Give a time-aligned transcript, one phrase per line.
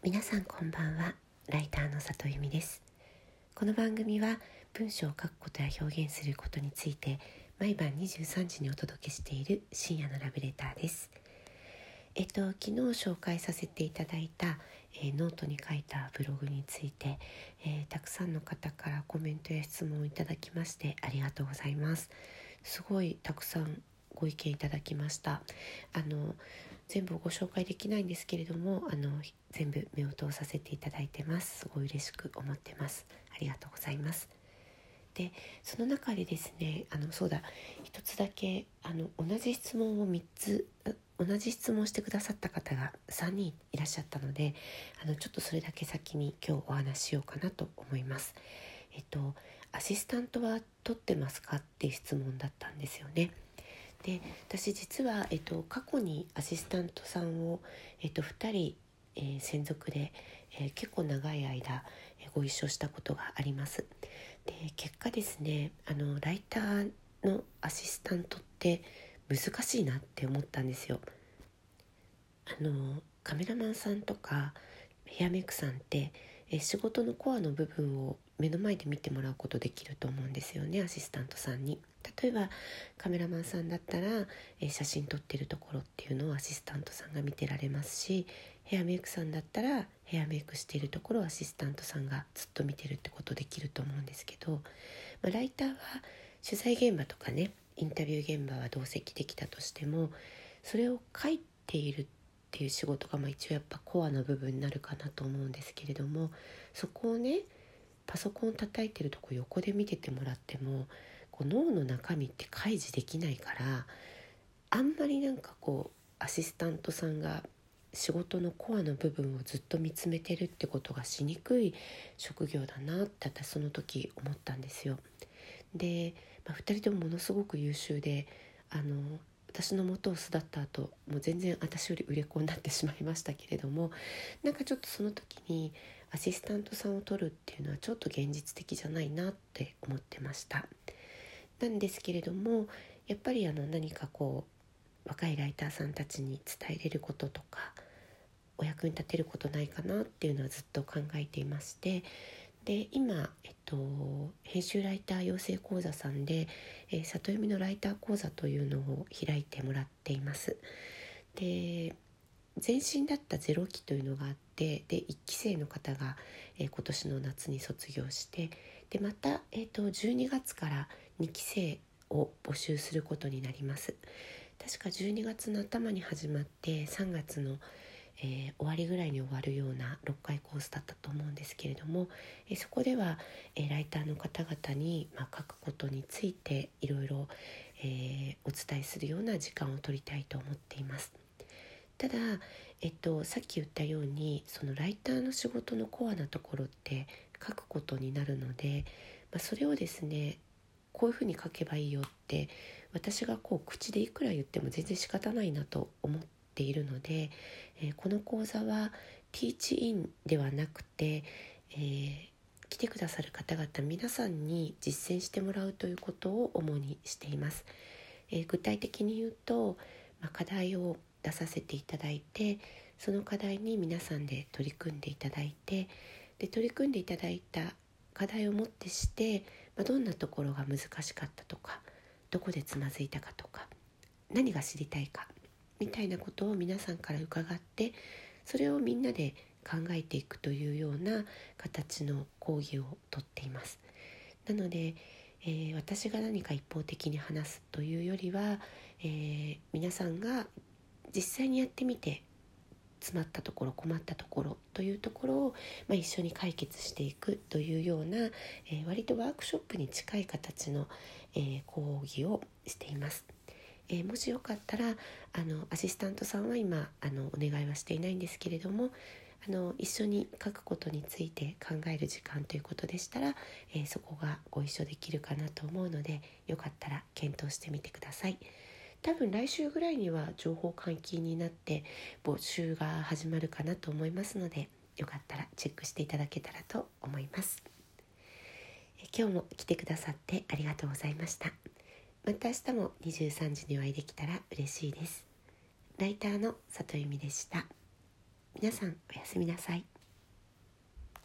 [0.00, 1.12] 皆さんこんばんは。
[1.48, 2.82] ライターの里由美です。
[3.52, 4.38] この番組は
[4.72, 7.18] 文章を書くことや表現することについて
[7.58, 11.10] 毎晩23時にお届けしている深夜のラブレターです。
[12.14, 14.58] えっと昨日紹介させていただいた、
[15.02, 17.18] えー、ノートに書いたブログについて、
[17.66, 22.08] えー、たくさんの方からコメントや質問をいただきましてありがとうございます。
[22.62, 23.82] すごいたくさん
[24.14, 25.42] ご意見いただきました。
[25.92, 26.36] あの
[26.88, 29.10] 全部ご紹介できないんですけれどもあの
[29.50, 31.60] 全部目を通させていただいてます。
[31.60, 33.06] すごい嬉しく思ってます。
[33.34, 34.28] ありがとうございます。
[35.14, 35.32] で
[35.62, 37.42] その中でですねあのそうだ。
[37.84, 40.66] 一つだけあの同じ質問を3つ
[41.18, 44.54] 同じ質問してくださった方が3人いらっしゃったので
[45.02, 48.34] あのちょっとそれだけ先に今日お話ししようかなと思います。
[48.94, 49.34] えっと
[49.72, 51.56] アシスタントは取ってますか？
[51.56, 53.30] っていう質問だったんですよね。
[54.04, 57.60] で私実は、えっと、過去にアシスタントさんを、
[58.00, 58.76] えっと、2人、
[59.16, 60.12] えー、専属で、
[60.58, 61.82] えー、結構長い間、
[62.20, 63.84] えー、ご一緒したことがあります。
[64.46, 66.90] で結果ですねあのライター
[67.24, 68.82] のアシスタントって
[69.28, 71.00] 難しいなって思ったんですよ。
[72.46, 74.54] あのカメラマンさんとか
[75.04, 76.12] ヘアメイクさんって
[76.50, 81.78] え仕事のコアの部分を目の前で見てもらうことできると思うんですよねアシスタントさんに。
[82.20, 82.50] 例えば
[82.96, 84.26] カメラマンさんだったら、
[84.60, 88.26] え写真撮ってるところっていうのをアシスタントさんが見てられますし
[88.64, 94.52] ヘアメイクさんだったらヘアメイクしているところをアシスタントさんがずっと見てるってことできると思うんですけど、
[95.22, 95.76] まあ、ライターは
[96.44, 100.10] 取材現場とかねインタビュー現場は同席できたとしても
[100.62, 102.06] それを書いているっ
[102.50, 106.30] ていう仕事がまあ一応やっぱコアの部分になるかなと思うんですけれども
[106.74, 107.40] そこをね
[108.06, 110.86] パソコン叩いてるとこ横で見ててもらっても
[111.38, 113.86] こう脳の中身って開示できないから
[114.70, 117.44] あんまりなんかこうアシスタントさんが
[117.94, 121.74] 仕事のコアの部分をずっと見つめてるってことがしにくい
[122.16, 124.98] 職業だなって私その時思ったんですよ。
[125.76, 126.12] で、
[126.44, 128.26] まあ、2人ともものすごく優秀で
[128.70, 128.96] あの
[129.48, 133.92] 私の元を巣立った後もう全然私より売れ子になってしまいましたけれども
[134.42, 135.72] なんかちょっとその時に
[136.10, 140.66] アシスタントさんを取るっていうのはちょっと現実的じゃないなって思ってました
[141.60, 142.66] なんですけれども
[143.06, 144.44] やっぱりあの何かこ
[145.04, 147.72] う若いライターさんたちに伝えれることとか
[148.58, 152.02] お役に立てることないかなっていうのはずっと考えていまして
[152.64, 153.76] で今、えっと、
[154.42, 156.48] 編集ライター養成講座さんで、
[156.90, 160.56] えー、里読みのライター講座というのを開いてもらっています。
[161.34, 161.94] で
[162.66, 166.16] 前身だったゼロ期というのがあってで1期生の方が、
[166.58, 168.50] えー、今年の夏に卒業して
[168.90, 170.88] でまた、えーと、12月から
[171.20, 171.78] 2期生
[172.10, 173.94] を募集することになります
[174.58, 177.58] 確か12月の頭に始まって3月の、
[178.22, 182.08] えー、終わりぐらいに終わるような6回コースだったと思うんですけれども、
[182.48, 183.18] えー、そこでは、
[183.54, 187.28] えー、ライターの方々に、まあ、書くことについていろいろ、
[187.80, 191.12] えお伝えするような時間を取りたいと思っています。
[191.96, 192.14] ただ、
[192.80, 197.06] えっと、さっき言ったようにそのライターの仕事のコアなところって
[197.44, 198.84] 書くことになるので、
[199.32, 200.38] まあ、それをですね
[200.92, 202.48] こういうふうに書けばいいよって
[202.92, 206.22] 私がこう口でいくら言っても全然仕方ないなと思っ
[206.54, 207.30] ているので、
[207.80, 208.92] えー、この講座は
[209.30, 211.22] ティーチインではなくて、
[211.72, 212.18] えー、
[212.68, 217.64] 来てくださる方々皆さんに実践してもらうということを主にしています。
[218.30, 219.76] えー、具体的に言うと、
[220.20, 222.58] まあ、課題を出させていただいて
[222.98, 225.88] その課題に皆さんで取り組んでいただいて
[226.38, 227.74] で取り組んでいただいた
[228.14, 229.44] 課題をもってして、
[229.76, 231.80] まあ、どんなところが難しかったとか
[232.30, 233.66] どこでつまずいたかとか
[234.32, 235.28] 何が知りたいか
[235.78, 237.92] みたいなことを皆さんから伺って
[238.44, 239.34] それをみんなで
[239.64, 241.24] 考えていくというような
[241.56, 243.78] 形の講義をとっています。
[244.46, 244.94] なので、
[245.42, 248.58] えー、私が何か一方的に話すというよりは、
[249.00, 250.46] えー、皆さんが
[251.14, 252.22] 実際にやってみて
[253.00, 255.54] 詰まったところ困ったところというところを、
[255.88, 260.86] まあ、一緒に解決していくというような、えー、割とワークショップに近い形の、
[261.34, 263.24] えー、講義をしています。
[263.88, 264.94] えー、もしよかったら
[265.32, 268.90] あのアシスタントさんは今あのお願いはしていないんですけれども
[269.46, 273.34] あの一緒に書くことについて考える時間ということでしたら、
[273.72, 278.38] えそこがご一緒できるかなと思うのでよかったら検討してみてください。
[279.02, 281.84] 多分来週ぐらいには情報解禁になって
[282.24, 287.62] 募集が始まるかなと思いますのでよかったらチェックしていただけたらと思います。
[289.16, 291.52] 今日も来てくださってありがとうございました。
[292.24, 295.24] また明日も23時にお会いできたら嬉しいです。
[295.98, 297.64] ライターの里由美でした。
[298.60, 299.97] 皆さんおやすみなさい。